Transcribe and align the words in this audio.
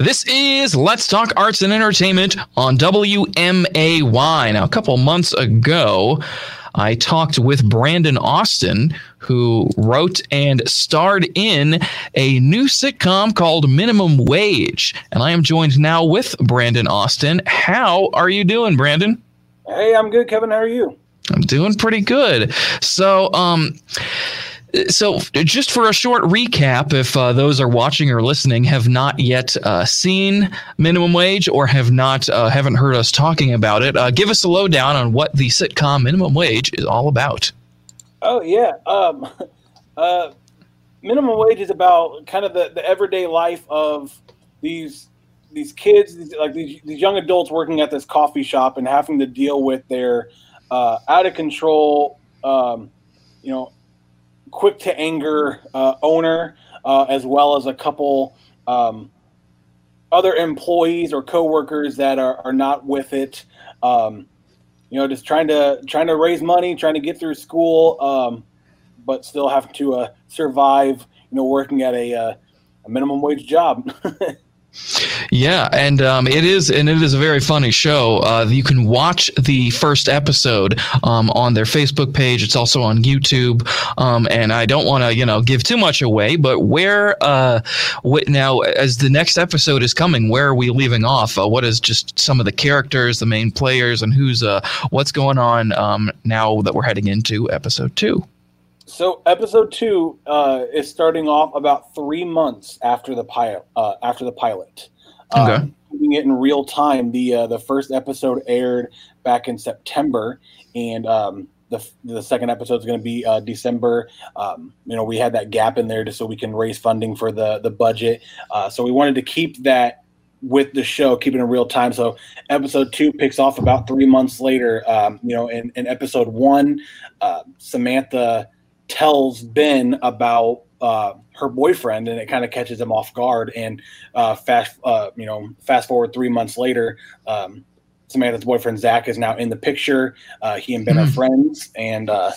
This 0.00 0.24
is 0.24 0.74
Let's 0.74 1.06
Talk 1.06 1.30
Arts 1.36 1.60
and 1.60 1.74
Entertainment 1.74 2.34
on 2.56 2.78
WMAY. 2.78 4.52
Now, 4.54 4.64
a 4.64 4.68
couple 4.68 4.96
months 4.96 5.34
ago, 5.34 6.22
I 6.74 6.94
talked 6.94 7.38
with 7.38 7.68
Brandon 7.68 8.16
Austin, 8.16 8.94
who 9.18 9.68
wrote 9.76 10.22
and 10.30 10.66
starred 10.66 11.28
in 11.34 11.80
a 12.14 12.40
new 12.40 12.64
sitcom 12.64 13.34
called 13.34 13.68
Minimum 13.68 14.24
Wage. 14.24 14.94
And 15.12 15.22
I 15.22 15.32
am 15.32 15.42
joined 15.42 15.78
now 15.78 16.02
with 16.02 16.34
Brandon 16.38 16.88
Austin. 16.88 17.42
How 17.44 18.08
are 18.14 18.30
you 18.30 18.42
doing, 18.42 18.78
Brandon? 18.78 19.22
Hey, 19.66 19.94
I'm 19.94 20.08
good, 20.08 20.28
Kevin. 20.28 20.48
How 20.48 20.56
are 20.56 20.66
you? 20.66 20.96
I'm 21.30 21.42
doing 21.42 21.74
pretty 21.74 22.00
good. 22.00 22.54
So, 22.80 23.30
um, 23.34 23.78
so, 24.88 25.18
just 25.32 25.70
for 25.70 25.88
a 25.88 25.92
short 25.92 26.22
recap, 26.24 26.92
if 26.92 27.16
uh, 27.16 27.32
those 27.32 27.60
are 27.60 27.68
watching 27.68 28.10
or 28.10 28.22
listening 28.22 28.64
have 28.64 28.88
not 28.88 29.18
yet 29.18 29.56
uh, 29.64 29.84
seen 29.84 30.50
minimum 30.78 31.12
wage 31.12 31.48
or 31.48 31.66
have 31.66 31.90
not 31.90 32.28
uh, 32.28 32.48
haven't 32.48 32.76
heard 32.76 32.94
us 32.94 33.10
talking 33.10 33.52
about 33.52 33.82
it, 33.82 33.96
uh, 33.96 34.10
give 34.10 34.28
us 34.28 34.44
a 34.44 34.48
lowdown 34.48 34.96
on 34.96 35.12
what 35.12 35.34
the 35.34 35.48
sitcom 35.48 36.02
minimum 36.02 36.34
wage 36.34 36.70
is 36.74 36.84
all 36.84 37.08
about. 37.08 37.50
Oh 38.22 38.42
yeah, 38.42 38.72
um, 38.86 39.28
uh, 39.96 40.32
minimum 41.02 41.38
wage 41.38 41.60
is 41.60 41.70
about 41.70 42.26
kind 42.26 42.44
of 42.44 42.52
the, 42.52 42.70
the 42.74 42.84
everyday 42.86 43.26
life 43.26 43.64
of 43.68 44.20
these 44.60 45.08
these 45.52 45.72
kids, 45.72 46.16
these, 46.16 46.32
like 46.36 46.54
these, 46.54 46.80
these 46.84 47.00
young 47.00 47.16
adults 47.16 47.50
working 47.50 47.80
at 47.80 47.90
this 47.90 48.04
coffee 48.04 48.44
shop 48.44 48.78
and 48.78 48.86
having 48.86 49.18
to 49.18 49.26
deal 49.26 49.64
with 49.64 49.86
their 49.88 50.28
uh, 50.70 50.98
out 51.08 51.26
of 51.26 51.34
control, 51.34 52.20
um, 52.44 52.88
you 53.42 53.50
know 53.50 53.72
quick 54.50 54.78
to 54.80 54.98
anger 54.98 55.60
uh, 55.74 55.94
owner, 56.02 56.56
uh, 56.84 57.04
as 57.04 57.26
well 57.26 57.56
as 57.56 57.66
a 57.66 57.74
couple 57.74 58.36
um, 58.66 59.10
other 60.12 60.34
employees 60.34 61.12
or 61.12 61.22
coworkers 61.22 61.96
that 61.96 62.18
are, 62.18 62.38
are 62.44 62.52
not 62.52 62.84
with 62.84 63.12
it. 63.12 63.44
Um, 63.82 64.26
you 64.90 64.98
know, 64.98 65.06
just 65.06 65.24
trying 65.24 65.48
to 65.48 65.80
trying 65.86 66.08
to 66.08 66.16
raise 66.16 66.42
money, 66.42 66.74
trying 66.74 66.94
to 66.94 67.00
get 67.00 67.18
through 67.18 67.34
school, 67.34 68.00
um, 68.00 68.44
but 69.04 69.24
still 69.24 69.48
have 69.48 69.72
to 69.74 69.94
uh, 69.94 70.08
survive. 70.28 71.06
You 71.30 71.36
know, 71.36 71.44
working 71.44 71.82
at 71.82 71.94
a, 71.94 72.12
uh, 72.12 72.34
a 72.84 72.88
minimum 72.88 73.22
wage 73.22 73.46
job. 73.46 73.94
Yeah, 75.30 75.68
and 75.72 76.00
um, 76.02 76.26
it 76.26 76.44
is, 76.44 76.70
and 76.70 76.88
it 76.88 77.02
is 77.02 77.14
a 77.14 77.18
very 77.18 77.40
funny 77.40 77.70
show. 77.70 78.18
Uh, 78.18 78.46
you 78.48 78.62
can 78.62 78.84
watch 78.84 79.30
the 79.38 79.70
first 79.70 80.08
episode 80.08 80.80
um, 81.02 81.30
on 81.30 81.54
their 81.54 81.64
Facebook 81.64 82.14
page. 82.14 82.42
It's 82.42 82.56
also 82.56 82.82
on 82.82 83.02
YouTube. 83.02 83.66
Um, 83.98 84.26
and 84.30 84.52
I 84.52 84.66
don't 84.66 84.86
want 84.86 85.04
to, 85.04 85.14
you 85.14 85.26
know, 85.26 85.42
give 85.42 85.62
too 85.62 85.76
much 85.76 86.02
away, 86.02 86.36
but 86.36 86.60
where 86.60 87.16
uh, 87.22 87.60
wh- 88.04 88.26
now, 88.28 88.60
as 88.60 88.98
the 88.98 89.10
next 89.10 89.38
episode 89.38 89.82
is 89.82 89.94
coming, 89.94 90.28
where 90.28 90.48
are 90.48 90.54
we 90.54 90.70
leaving 90.70 91.04
off? 91.04 91.38
Uh, 91.38 91.46
what 91.48 91.64
is 91.64 91.80
just 91.80 92.18
some 92.18 92.40
of 92.40 92.46
the 92.46 92.52
characters, 92.52 93.18
the 93.18 93.26
main 93.26 93.50
players, 93.50 94.02
and 94.02 94.14
who's 94.14 94.42
uh, 94.42 94.66
what's 94.90 95.12
going 95.12 95.38
on 95.38 95.72
um, 95.72 96.10
now 96.24 96.62
that 96.62 96.74
we're 96.74 96.82
heading 96.82 97.08
into 97.08 97.50
episode 97.50 97.94
two? 97.96 98.24
So 98.90 99.22
episode 99.24 99.72
two 99.72 100.18
uh, 100.26 100.64
is 100.72 100.90
starting 100.90 101.28
off 101.28 101.54
about 101.54 101.94
three 101.94 102.24
months 102.24 102.78
after 102.82 103.14
the 103.14 103.24
pilot. 103.24 103.64
Uh, 103.76 103.94
after 104.02 104.24
the 104.24 104.32
pilot, 104.32 104.90
okay. 105.36 105.54
Um, 105.54 105.74
doing 105.92 106.12
it 106.12 106.24
in 106.24 106.32
real 106.32 106.64
time. 106.64 107.12
The 107.12 107.34
uh, 107.34 107.46
the 107.46 107.58
first 107.58 107.92
episode 107.92 108.42
aired 108.46 108.88
back 109.22 109.48
in 109.48 109.58
September, 109.58 110.40
and 110.74 111.06
um, 111.06 111.48
the 111.70 111.86
the 112.04 112.22
second 112.22 112.50
episode 112.50 112.80
is 112.80 112.84
going 112.84 112.98
to 112.98 113.02
be 113.02 113.24
uh, 113.24 113.40
December. 113.40 114.08
Um, 114.34 114.74
you 114.84 114.96
know, 114.96 115.04
we 115.04 115.16
had 115.16 115.32
that 115.34 115.50
gap 115.50 115.78
in 115.78 115.86
there 115.86 116.04
just 116.04 116.18
so 116.18 116.26
we 116.26 116.36
can 116.36 116.54
raise 116.54 116.76
funding 116.76 117.14
for 117.14 117.30
the 117.30 117.60
the 117.60 117.70
budget. 117.70 118.22
Uh, 118.50 118.68
so 118.68 118.82
we 118.82 118.90
wanted 118.90 119.14
to 119.14 119.22
keep 119.22 119.62
that 119.62 120.02
with 120.42 120.72
the 120.72 120.82
show, 120.82 121.16
keep 121.16 121.34
it 121.34 121.38
in 121.38 121.46
real 121.48 121.66
time. 121.66 121.92
So 121.92 122.16
episode 122.48 122.92
two 122.92 123.12
picks 123.12 123.38
off 123.38 123.58
about 123.58 123.86
three 123.86 124.06
months 124.06 124.40
later. 124.40 124.82
Um, 124.88 125.20
you 125.22 125.34
know, 125.34 125.48
in, 125.48 125.70
in 125.76 125.86
episode 125.86 126.28
one, 126.28 126.80
uh, 127.20 127.42
Samantha 127.58 128.48
tells 128.90 129.40
Ben 129.40 129.98
about 130.02 130.62
uh, 130.80 131.14
her 131.34 131.48
boyfriend, 131.48 132.08
and 132.08 132.20
it 132.20 132.26
kind 132.26 132.44
of 132.44 132.50
catches 132.50 132.80
him 132.80 132.92
off 132.92 133.14
guard. 133.14 133.52
And 133.56 133.80
uh, 134.14 134.34
fast, 134.34 134.78
uh, 134.84 135.10
you 135.16 135.26
know, 135.26 135.48
fast 135.60 135.88
forward 135.88 136.12
three 136.12 136.28
months 136.28 136.58
later, 136.58 136.98
um, 137.26 137.64
Samantha's 138.08 138.44
boyfriend 138.44 138.78
Zach 138.78 139.08
is 139.08 139.18
now 139.18 139.36
in 139.36 139.48
the 139.48 139.56
picture. 139.56 140.14
Uh, 140.42 140.56
he 140.56 140.74
and 140.74 140.84
Ben 140.84 140.98
are 140.98 141.06
friends, 141.06 141.70
and 141.76 142.10
uh, 142.10 142.32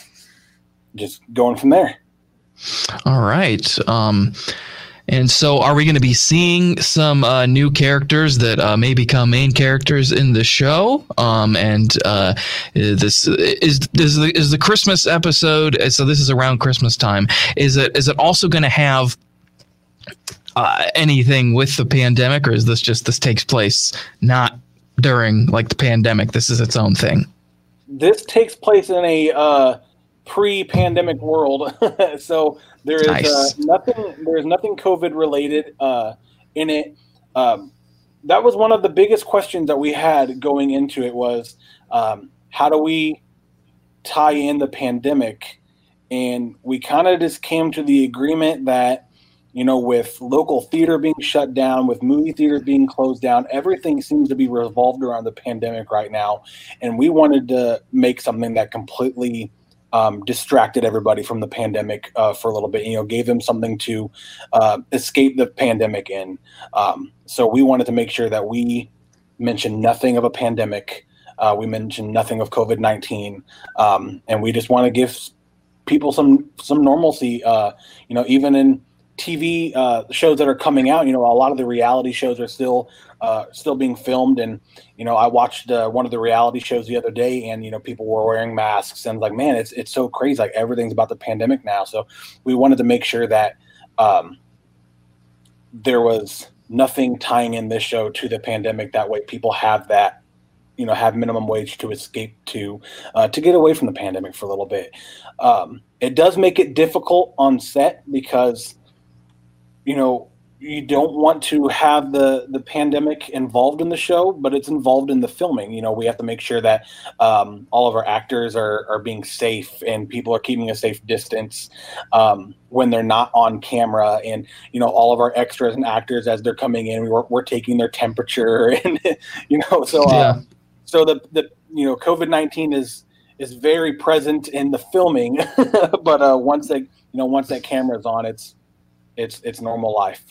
just 0.95 1.21
going 1.33 1.57
from 1.57 1.71
there. 1.71 1.97
All 3.05 3.21
right. 3.21 3.77
Um, 3.89 4.33
and 5.09 5.29
so, 5.29 5.61
are 5.61 5.75
we 5.75 5.83
going 5.83 5.95
to 5.95 6.01
be 6.01 6.13
seeing 6.13 6.79
some 6.79 7.25
uh, 7.25 7.45
new 7.45 7.69
characters 7.69 8.37
that 8.37 8.59
uh, 8.59 8.77
may 8.77 8.93
become 8.93 9.31
main 9.31 9.51
characters 9.51 10.13
in 10.13 10.31
the 10.31 10.45
show? 10.45 11.03
Um, 11.17 11.57
and 11.57 11.93
uh, 12.05 12.35
this 12.73 13.27
is 13.27 13.79
is 13.93 14.15
the, 14.15 14.31
is 14.33 14.51
the 14.51 14.57
Christmas 14.57 15.05
episode. 15.05 15.77
So 15.91 16.05
this 16.05 16.21
is 16.21 16.29
around 16.29 16.59
Christmas 16.59 16.95
time. 16.95 17.27
Is 17.57 17.75
it 17.75 17.95
is 17.97 18.07
it 18.07 18.17
also 18.17 18.47
going 18.47 18.63
to 18.63 18.69
have 18.69 19.17
uh, 20.55 20.85
anything 20.95 21.53
with 21.53 21.75
the 21.75 21.85
pandemic, 21.85 22.47
or 22.47 22.51
is 22.51 22.63
this 22.63 22.79
just 22.79 23.05
this 23.05 23.19
takes 23.19 23.43
place 23.43 23.91
not 24.21 24.57
during 25.01 25.47
like 25.47 25.67
the 25.67 25.75
pandemic? 25.75 26.31
This 26.31 26.49
is 26.49 26.61
its 26.61 26.77
own 26.77 26.95
thing. 26.95 27.25
This 27.89 28.23
takes 28.23 28.55
place 28.55 28.89
in 28.89 29.03
a 29.03 29.31
uh, 29.31 29.79
pre-pandemic 30.25 31.21
world, 31.21 31.73
so 32.19 32.59
there 32.85 33.01
is 33.01 33.07
uh, 33.07 33.49
nothing. 33.59 34.15
There 34.25 34.37
is 34.37 34.45
nothing 34.45 34.75
COVID 34.75 35.15
related 35.15 35.75
uh, 35.79 36.13
in 36.55 36.69
it. 36.69 36.97
Um, 37.35 37.71
that 38.25 38.43
was 38.43 38.55
one 38.55 38.71
of 38.71 38.81
the 38.81 38.89
biggest 38.89 39.25
questions 39.25 39.67
that 39.67 39.77
we 39.77 39.91
had 39.91 40.39
going 40.39 40.71
into 40.71 41.03
it 41.03 41.13
was 41.13 41.57
um, 41.91 42.29
how 42.49 42.69
do 42.69 42.77
we 42.77 43.21
tie 44.03 44.31
in 44.31 44.59
the 44.59 44.67
pandemic, 44.67 45.61
and 46.11 46.55
we 46.63 46.79
kind 46.79 47.07
of 47.07 47.19
just 47.19 47.41
came 47.41 47.71
to 47.71 47.83
the 47.83 48.03
agreement 48.03 48.65
that 48.65 49.09
you 49.51 49.63
know 49.63 49.77
with 49.77 50.19
local 50.21 50.61
theater 50.61 50.97
being 50.97 51.19
shut 51.19 51.53
down, 51.53 51.87
with 51.87 52.01
movie 52.01 52.31
theaters 52.31 52.63
being 52.63 52.87
closed 52.87 53.21
down, 53.21 53.45
everything 53.51 54.01
seems 54.01 54.29
to 54.29 54.35
be 54.35 54.47
revolved 54.47 55.03
around 55.03 55.25
the 55.25 55.31
pandemic 55.31 55.91
right 55.91 56.11
now, 56.11 56.43
and 56.81 56.97
we 56.97 57.09
wanted 57.09 57.47
to 57.49 57.81
make 57.91 58.21
something 58.21 58.53
that 58.53 58.71
completely 58.71 59.51
um, 59.93 60.25
distracted 60.25 60.83
everybody 60.83 61.23
from 61.23 61.39
the 61.39 61.47
pandemic 61.47 62.11
uh, 62.15 62.33
for 62.33 62.51
a 62.51 62.53
little 62.53 62.67
bit. 62.67 62.85
You 62.85 62.97
know, 62.97 63.03
gave 63.03 63.25
them 63.25 63.39
something 63.39 63.77
to 63.79 64.11
uh, 64.51 64.79
escape 64.91 65.37
the 65.37 65.47
pandemic 65.47 66.09
in. 66.09 66.37
Um, 66.73 67.13
so 67.25 67.47
we 67.47 67.61
wanted 67.61 67.85
to 67.85 67.93
make 67.93 68.09
sure 68.09 68.29
that 68.29 68.47
we 68.47 68.89
mentioned 69.39 69.79
nothing 69.79 70.17
of 70.17 70.23
a 70.23 70.29
pandemic. 70.29 71.07
Uh, 71.37 71.55
we 71.57 71.65
mentioned 71.65 72.11
nothing 72.11 72.41
of 72.41 72.49
COVID 72.49 72.79
nineteen, 72.79 73.43
um, 73.77 74.21
and 74.27 74.41
we 74.41 74.51
just 74.51 74.69
want 74.69 74.85
to 74.85 74.91
give 74.91 75.17
people 75.85 76.11
some 76.11 76.49
some 76.61 76.83
normalcy. 76.83 77.43
Uh, 77.43 77.71
you 78.09 78.15
know, 78.15 78.25
even 78.27 78.55
in 78.55 78.81
TV 79.17 79.75
uh, 79.75 80.03
shows 80.11 80.39
that 80.39 80.47
are 80.47 80.55
coming 80.55 80.89
out, 80.89 81.05
you 81.05 81.13
know, 81.13 81.25
a 81.25 81.33
lot 81.33 81.51
of 81.51 81.57
the 81.57 81.65
reality 81.65 82.11
shows 82.11 82.39
are 82.39 82.47
still 82.47 82.89
uh, 83.21 83.45
still 83.51 83.75
being 83.75 83.95
filmed. 83.95 84.39
And 84.39 84.59
you 84.97 85.05
know, 85.05 85.15
I 85.15 85.27
watched 85.27 85.71
uh, 85.71 85.89
one 85.89 86.05
of 86.05 86.11
the 86.11 86.19
reality 86.19 86.59
shows 86.59 86.87
the 86.87 86.97
other 86.97 87.11
day, 87.11 87.49
and 87.49 87.63
you 87.63 87.71
know, 87.71 87.79
people 87.79 88.05
were 88.05 88.25
wearing 88.25 88.55
masks, 88.55 89.05
and 89.05 89.19
like, 89.19 89.33
man, 89.33 89.55
it's 89.55 89.71
it's 89.73 89.91
so 89.91 90.09
crazy. 90.09 90.39
Like 90.39 90.51
everything's 90.51 90.91
about 90.91 91.09
the 91.09 91.15
pandemic 91.15 91.63
now. 91.63 91.83
So 91.85 92.07
we 92.43 92.55
wanted 92.55 92.77
to 92.79 92.83
make 92.83 93.03
sure 93.03 93.27
that 93.27 93.55
um, 93.97 94.39
there 95.71 96.01
was 96.01 96.49
nothing 96.69 97.19
tying 97.19 97.53
in 97.53 97.69
this 97.69 97.83
show 97.83 98.09
to 98.09 98.27
the 98.27 98.39
pandemic. 98.39 98.93
That 98.93 99.09
way, 99.09 99.21
people 99.21 99.53
have 99.53 99.87
that. 99.89 100.21
You 100.75 100.87
know, 100.87 100.95
have 100.95 101.15
minimum 101.15 101.47
wage 101.47 101.77
to 101.77 101.91
escape 101.91 102.35
to, 102.45 102.81
uh, 103.13 103.27
to 103.27 103.39
get 103.39 103.53
away 103.53 103.75
from 103.75 103.85
the 103.85 103.93
pandemic 103.93 104.33
for 104.33 104.47
a 104.47 104.49
little 104.49 104.65
bit. 104.65 104.89
Um, 105.37 105.81
it 106.01 106.15
does 106.15 106.35
make 106.35 106.57
it 106.57 106.73
difficult 106.73 107.35
on 107.37 107.59
set 107.59 108.03
because 108.11 108.73
you 109.85 109.95
know 109.95 110.29
you 110.59 110.81
don't 110.81 111.11
want 111.13 111.43
to 111.43 111.67
have 111.67 112.13
the 112.13 112.45
the 112.49 112.59
pandemic 112.59 113.27
involved 113.29 113.81
in 113.81 113.89
the 113.89 113.97
show 113.97 114.31
but 114.31 114.53
it's 114.53 114.69
involved 114.69 115.11
in 115.11 115.19
the 115.19 115.27
filming. 115.27 115.73
You 115.73 115.81
know 115.81 115.91
we 115.91 116.05
have 116.05 116.15
to 116.17 116.23
make 116.23 116.39
sure 116.39 116.61
that 116.61 116.85
um, 117.19 117.67
all 117.71 117.87
of 117.89 117.95
our 117.95 118.05
actors 118.07 118.55
are, 118.55 118.85
are 118.89 118.99
being 118.99 119.25
safe 119.25 119.83
and 119.85 120.07
people 120.07 120.33
are 120.33 120.39
keeping 120.39 120.69
a 120.69 120.75
safe 120.75 121.05
distance 121.05 121.69
um, 122.13 122.55
when 122.69 122.91
they're 122.91 123.03
not 123.03 123.29
on 123.33 123.59
camera. 123.59 124.21
And 124.23 124.47
you 124.71 124.79
know 124.79 124.87
all 124.87 125.11
of 125.13 125.19
our 125.19 125.33
extras 125.35 125.75
and 125.75 125.85
actors 125.85 126.27
as 126.27 126.41
they're 126.41 126.55
coming 126.55 126.87
in 126.87 127.09
we're, 127.09 127.23
we're 127.23 127.43
taking 127.43 127.77
their 127.77 127.89
temperature 127.89 128.67
and 128.85 128.99
you 129.49 129.57
know 129.69 129.83
so 129.83 130.03
uh, 130.05 130.35
Yeah. 130.35 130.41
so 130.85 131.03
the 131.03 131.19
the 131.33 131.49
you 131.73 131.85
know 131.85 131.95
covid-19 131.97 132.73
is 132.73 133.03
is 133.39 133.53
very 133.53 133.93
present 133.93 134.47
in 134.47 134.71
the 134.71 134.77
filming. 134.77 135.39
But 136.03 136.21
uh 136.21 136.37
once 136.37 136.69
that 136.69 136.79
you 136.79 137.17
know 137.19 137.25
once 137.25 137.47
that 137.49 137.63
camera's 137.63 138.05
on 138.05 138.25
it's 138.25 138.55
it's 139.17 139.41
it's 139.41 139.61
normal 139.61 139.93
life 139.93 140.23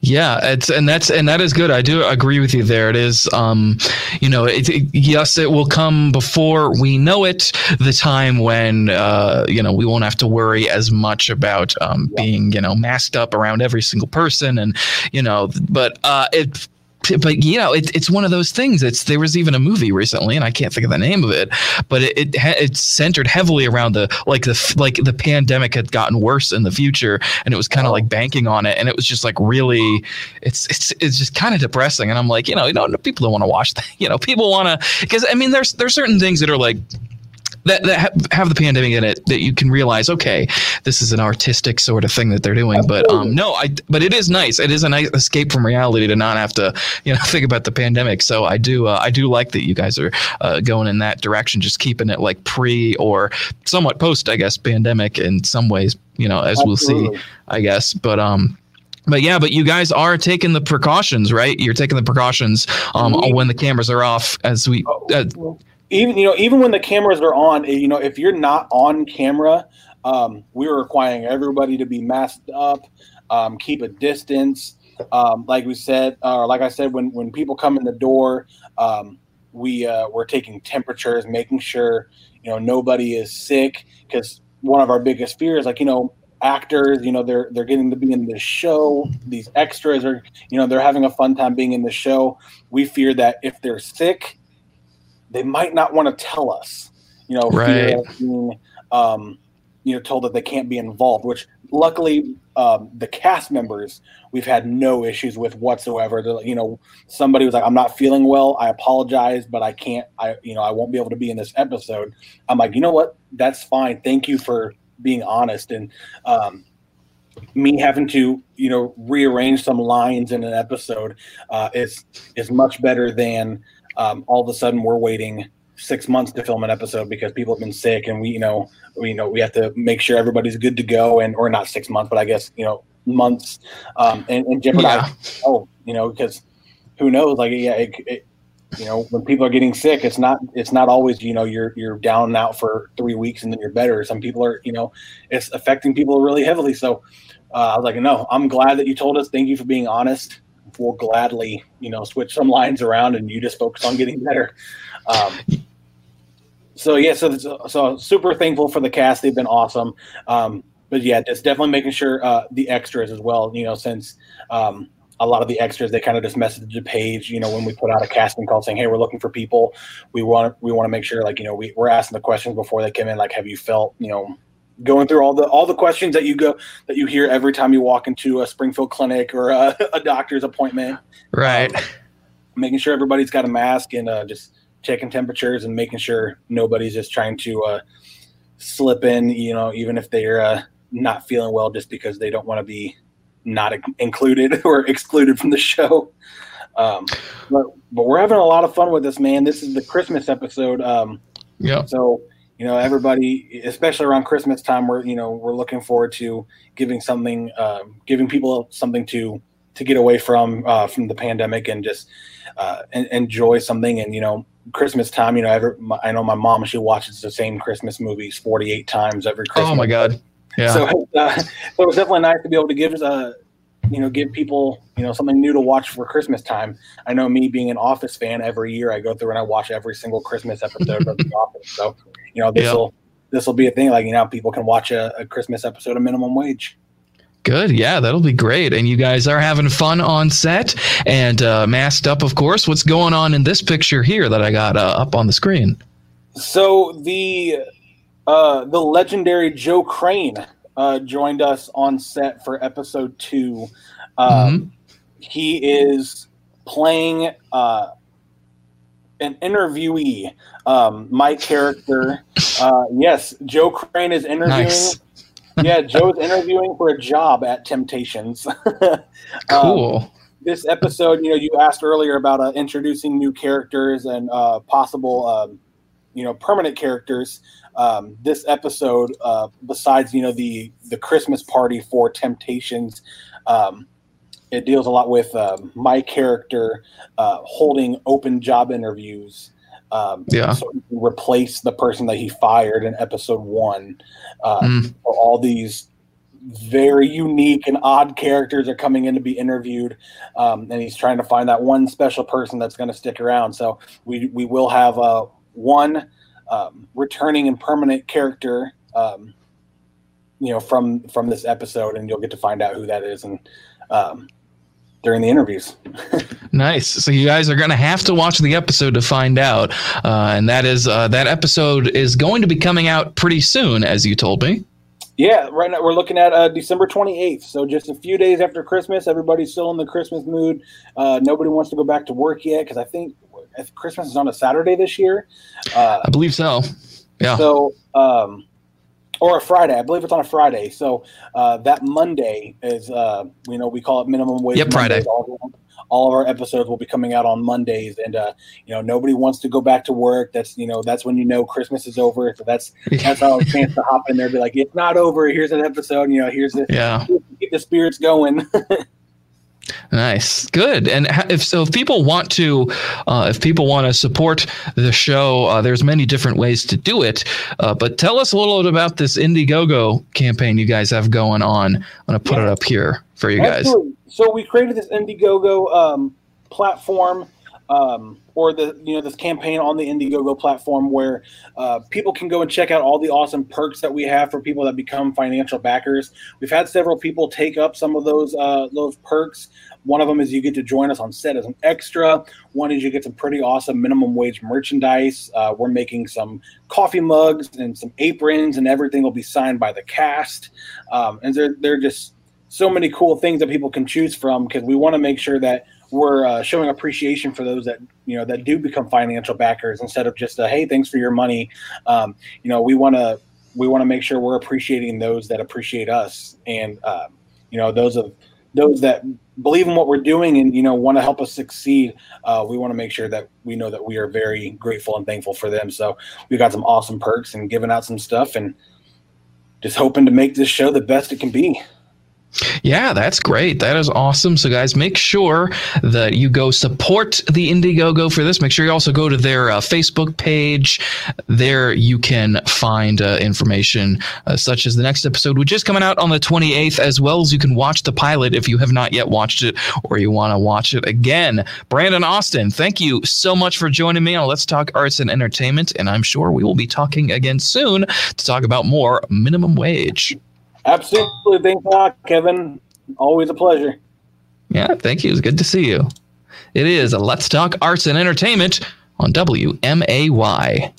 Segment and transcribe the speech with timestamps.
[0.00, 1.70] Yeah, it's and that's and that is good.
[1.70, 2.90] I do agree with you there.
[2.90, 3.78] It is, um,
[4.20, 7.52] you know, it, it, yes, it will come before we know it.
[7.78, 12.10] The time when uh, you know we won't have to worry as much about um,
[12.16, 14.76] being you know masked up around every single person, and
[15.12, 16.68] you know, but uh, it
[17.20, 18.82] but you know, it, it's one of those things.
[18.82, 21.30] It's there was even a movie recently, and I can't think of the name of
[21.30, 21.48] it,
[21.88, 26.20] but it it it's centered heavily around the like the like the pandemic had gotten
[26.20, 27.94] worse in the future, and it was kind of oh.
[27.94, 30.04] like banking on it, and it was just like really,
[30.42, 32.10] it's it's it's just kind of depressing.
[32.10, 33.86] And I'm like, you know, you know, people don't want to watch that.
[33.98, 36.76] You know, people want to because I mean, there's there's certain things that are like
[37.64, 40.46] that, that have the pandemic in it that you can realize okay
[40.84, 44.02] this is an artistic sort of thing that they're doing but um no i but
[44.02, 46.72] it is nice it is a nice escape from reality to not have to
[47.04, 49.74] you know think about the pandemic so i do uh, i do like that you
[49.74, 53.30] guys are uh, going in that direction just keeping it like pre or
[53.64, 56.94] somewhat post i guess pandemic in some ways you know as Absolutely.
[56.94, 58.56] we'll see i guess but um
[59.06, 61.58] but yeah, but you guys are taking the precautions, right?
[61.60, 64.84] You're taking the precautions um, when the cameras are off, as we.
[65.12, 65.24] Uh,
[65.90, 69.04] even you know even when the cameras are on you know if you're not on
[69.04, 69.66] camera
[70.04, 72.80] um, we're requiring everybody to be masked up
[73.30, 74.76] um, keep a distance.
[75.10, 77.92] Um, like we said or uh, like i said when when people come in the
[77.92, 78.46] door
[78.78, 79.18] um,
[79.52, 82.10] we uh, we're taking temperatures making sure
[82.44, 86.98] you know nobody is sick because one of our biggest fears like you know actors
[87.02, 89.08] you know they're they're getting to be in the show.
[89.26, 92.38] These extras are you know they're having a fun time being in the show.
[92.70, 94.38] We fear that if they're sick
[95.34, 96.90] they might not want to tell us.
[97.26, 97.96] You know, right.
[98.18, 98.58] being,
[98.92, 99.38] um,
[99.82, 101.24] you know, told that they can't be involved.
[101.24, 104.00] Which luckily, um, the cast members
[104.30, 106.22] we've had no issues with whatsoever.
[106.22, 106.78] They're, you know,
[107.08, 108.56] somebody was like, "I'm not feeling well.
[108.60, 110.06] I apologize, but I can't.
[110.18, 112.14] I, you know, I won't be able to be in this episode."
[112.48, 113.16] I'm like, you know what?
[113.32, 114.00] That's fine.
[114.02, 115.90] Thank you for being honest and.
[116.24, 116.64] Um,
[117.56, 121.16] me having to you know rearrange some lines in an episode
[121.50, 122.04] uh, is
[122.36, 123.60] is much better than
[123.96, 125.46] um, all of a sudden we're waiting
[125.76, 128.70] six months to film an episode because people have been sick and we you know
[128.96, 131.66] we you know we have to make sure everybody's good to go and or not
[131.66, 133.58] six months but i guess you know months
[133.96, 135.42] um and, and jeopardize yeah.
[135.46, 136.42] oh you know because
[136.98, 137.38] who knows?
[137.38, 138.26] Like yeah it, it,
[138.78, 141.72] you know when people are getting sick it's not it's not always you know you're
[141.76, 144.02] you're down and out for three weeks and then you're better.
[144.04, 144.92] Some people are you know
[145.30, 146.74] it's affecting people really heavily.
[146.74, 147.02] So
[147.52, 149.28] uh, i was like no i'm glad that you told us.
[149.28, 150.40] Thank you for being honest
[150.78, 154.54] will gladly, you know, switch some lines around and you just focus on getting better.
[155.06, 155.38] Um,
[156.74, 157.36] so yeah, so
[157.68, 159.22] so super thankful for the cast.
[159.22, 159.94] They've been awesome.
[160.26, 163.50] Um, but yeah, just definitely making sure uh, the extras as well.
[163.54, 164.14] You know, since
[164.50, 164.88] um,
[165.20, 167.30] a lot of the extras they kind of just message the page.
[167.30, 169.74] You know, when we put out a casting call saying, "Hey, we're looking for people,"
[170.12, 172.54] we want we want to make sure like you know we, we're asking the questions
[172.54, 173.16] before they come in.
[173.16, 174.36] Like, have you felt you know
[174.82, 176.56] going through all the all the questions that you go
[176.86, 180.44] that you hear every time you walk into a Springfield clinic or a, a doctor's
[180.44, 180.98] appointment.
[181.32, 181.74] Right.
[181.74, 181.82] Um,
[182.56, 186.94] making sure everybody's got a mask and uh, just checking temperatures and making sure nobody's
[186.94, 187.80] just trying to uh,
[188.58, 189.30] slip in.
[189.30, 192.64] You know, even if they're uh, not feeling well, just because they don't want to
[192.64, 192.96] be
[193.44, 196.10] not included or excluded from the show.
[196.76, 197.06] Um,
[197.50, 199.44] but but we're having a lot of fun with this, man.
[199.44, 200.80] This is the Christmas episode.
[200.80, 201.20] Um,
[201.58, 201.84] yeah.
[201.84, 202.20] So
[202.58, 206.46] you know everybody especially around christmas time we're you know we're looking forward to
[206.76, 209.40] giving something uh, giving people something to
[209.74, 212.08] to get away from uh, from the pandemic and just
[212.56, 214.00] uh, and, enjoy something.
[214.00, 217.30] And you know christmas time you know ever, i know my mom she watches the
[217.30, 220.18] same christmas movies 48 times every christmas oh my god.
[220.56, 220.72] Yeah.
[220.72, 223.32] So, uh, so it was definitely nice to be able to give uh,
[223.90, 227.28] you know give people you know something new to watch for christmas time i know
[227.28, 230.20] me being an office fan every year i go through and i watch every single
[230.20, 231.96] christmas episode of the office so
[232.32, 232.94] you know this will
[233.30, 235.96] this will be a thing like you know people can watch a, a christmas episode
[235.96, 236.78] of minimum wage
[237.44, 237.72] Good.
[237.72, 238.72] Yeah, that'll be great.
[238.72, 240.74] And you guys are having fun on set
[241.06, 242.66] and uh, masked up, of course.
[242.66, 245.76] What's going on in this picture here that I got uh, up on the screen?
[246.36, 247.58] So the
[248.26, 250.36] uh, the legendary Joe Crane
[250.76, 253.66] uh, joined us on set for episode two.
[254.18, 254.68] Um, mm-hmm.
[255.20, 256.28] He is
[256.66, 257.90] playing uh,
[259.20, 260.34] an interviewee.
[260.66, 262.24] Um, my character,
[262.60, 264.64] uh, yes, Joe Crane is interviewing.
[264.64, 265.00] Nice.
[265.62, 268.46] yeah, Joe's interviewing for a job at Temptations.
[269.50, 269.96] cool.
[269.96, 270.10] Um,
[270.42, 275.26] this episode, you know, you asked earlier about uh, introducing new characters and uh, possible,
[275.26, 275.58] um,
[276.12, 277.40] you know, permanent characters
[277.76, 283.02] um, this episode, uh, besides you know the the Christmas party for Temptations,
[283.46, 283.86] um,
[284.50, 286.84] it deals a lot with uh, my character
[287.18, 289.50] uh, holding open job interviews.
[289.92, 290.52] Um, yeah.
[290.52, 294.00] So replace the person that he fired in episode one.
[294.42, 294.94] Uh, mm.
[295.02, 295.88] For all these
[296.68, 299.96] very unique and odd characters are coming in to be interviewed,
[300.36, 303.52] um, and he's trying to find that one special person that's going to stick around.
[303.52, 306.10] So we we will have uh, one
[306.48, 309.34] um, returning and permanent character, um,
[310.40, 313.24] you know, from from this episode, and you'll get to find out who that is
[313.24, 313.38] and
[313.90, 314.28] um,
[315.02, 315.76] during the interviews.
[316.52, 316.88] nice.
[316.88, 319.72] So you guys are going to have to watch the episode to find out,
[320.04, 323.84] uh, and that is uh, that episode is going to be coming out pretty soon,
[323.84, 324.64] as you told me.
[325.16, 327.44] Yeah, right now we're looking at uh, December 28th.
[327.44, 330.60] So just a few days after Christmas, everybody's still in the Christmas mood.
[330.96, 333.14] Uh, nobody wants to go back to work yet because I think
[333.74, 335.28] Christmas is on a Saturday this year.
[335.74, 336.62] Uh, I believe so.
[337.20, 337.36] Yeah.
[337.36, 338.46] So, um,
[339.20, 339.78] or a Friday.
[339.78, 340.70] I believe it's on a Friday.
[340.70, 344.58] So uh, that Monday is, uh, you know, we call it minimum wage.
[344.58, 345.02] Yep, Friday.
[345.04, 345.52] All,
[345.88, 348.32] all, of our episodes will be coming out on Mondays, and uh,
[348.66, 350.32] you know, nobody wants to go back to work.
[350.32, 352.34] That's you know, that's when you know Christmas is over.
[352.36, 355.28] So that's that's our chance to hop in there, be like, it's not over.
[355.28, 356.10] Here's an episode.
[356.10, 357.06] You know, here's the yeah,
[357.38, 358.46] keep the spirits going.
[359.94, 360.88] Nice, good.
[360.88, 362.68] And if so, if people want to,
[363.06, 367.04] uh, if people want to support the show, uh, there's many different ways to do
[367.04, 367.22] it.
[367.60, 371.42] Uh, but tell us a little bit about this Indiegogo campaign you guys have going
[371.42, 371.76] on.
[371.76, 372.42] I'm gonna put yeah.
[372.42, 373.90] it up here for you Absolutely.
[373.90, 374.14] guys.
[374.16, 376.12] So we created this Indiegogo um,
[376.50, 377.28] platform
[377.68, 381.22] um, or the you know this campaign on the Indiegogo platform where
[381.56, 384.40] uh, people can go and check out all the awesome perks that we have for
[384.40, 386.10] people that become financial backers.
[386.40, 389.48] We've had several people take up some of those uh, those perks.
[389.84, 392.24] One of them is you get to join us on set as an extra.
[392.52, 395.30] One is you get some pretty awesome minimum wage merchandise.
[395.34, 399.72] Uh, we're making some coffee mugs and some aprons, and everything will be signed by
[399.72, 400.50] the cast.
[400.92, 402.14] Um, and they're they're just
[402.48, 405.40] so many cool things that people can choose from because we want to make sure
[405.40, 409.80] that we're uh, showing appreciation for those that you know that do become financial backers
[409.80, 411.50] instead of just a hey thanks for your money.
[411.86, 413.20] Um, you know we want to
[413.54, 417.14] we want to make sure we're appreciating those that appreciate us and um,
[417.50, 418.12] you know those of
[418.54, 419.02] those that
[419.42, 422.56] believe in what we're doing and you know want to help us succeed uh, we
[422.56, 425.50] want to make sure that we know that we are very grateful and thankful for
[425.50, 425.70] them.
[425.70, 425.96] So
[426.28, 428.54] we've got some awesome perks and giving out some stuff and
[429.62, 431.60] just hoping to make this show the best it can be
[432.62, 433.60] yeah, that's great.
[433.60, 434.36] That is awesome.
[434.36, 435.50] So, guys, make sure
[435.82, 438.40] that you go support the Indiegogo for this.
[438.40, 440.80] Make sure you also go to their uh, Facebook page.
[441.26, 445.82] There you can find uh, information uh, such as the next episode, which is coming
[445.82, 448.72] out on the 28th, as well as you can watch the pilot if you have
[448.72, 451.44] not yet watched it or you want to watch it again.
[451.68, 455.72] Brandon Austin, thank you so much for joining me on Let's Talk Arts and Entertainment.
[455.76, 460.16] And I'm sure we will be talking again soon to talk about more minimum wage.
[460.66, 461.38] Absolutely.
[461.42, 462.60] Thanks lot, Kevin.
[462.96, 463.76] Always a pleasure.
[464.50, 465.10] Yeah, thank you.
[465.10, 465.88] It's good to see you.
[466.54, 468.60] It is Let's Talk Arts and Entertainment
[468.98, 470.72] on WMAY.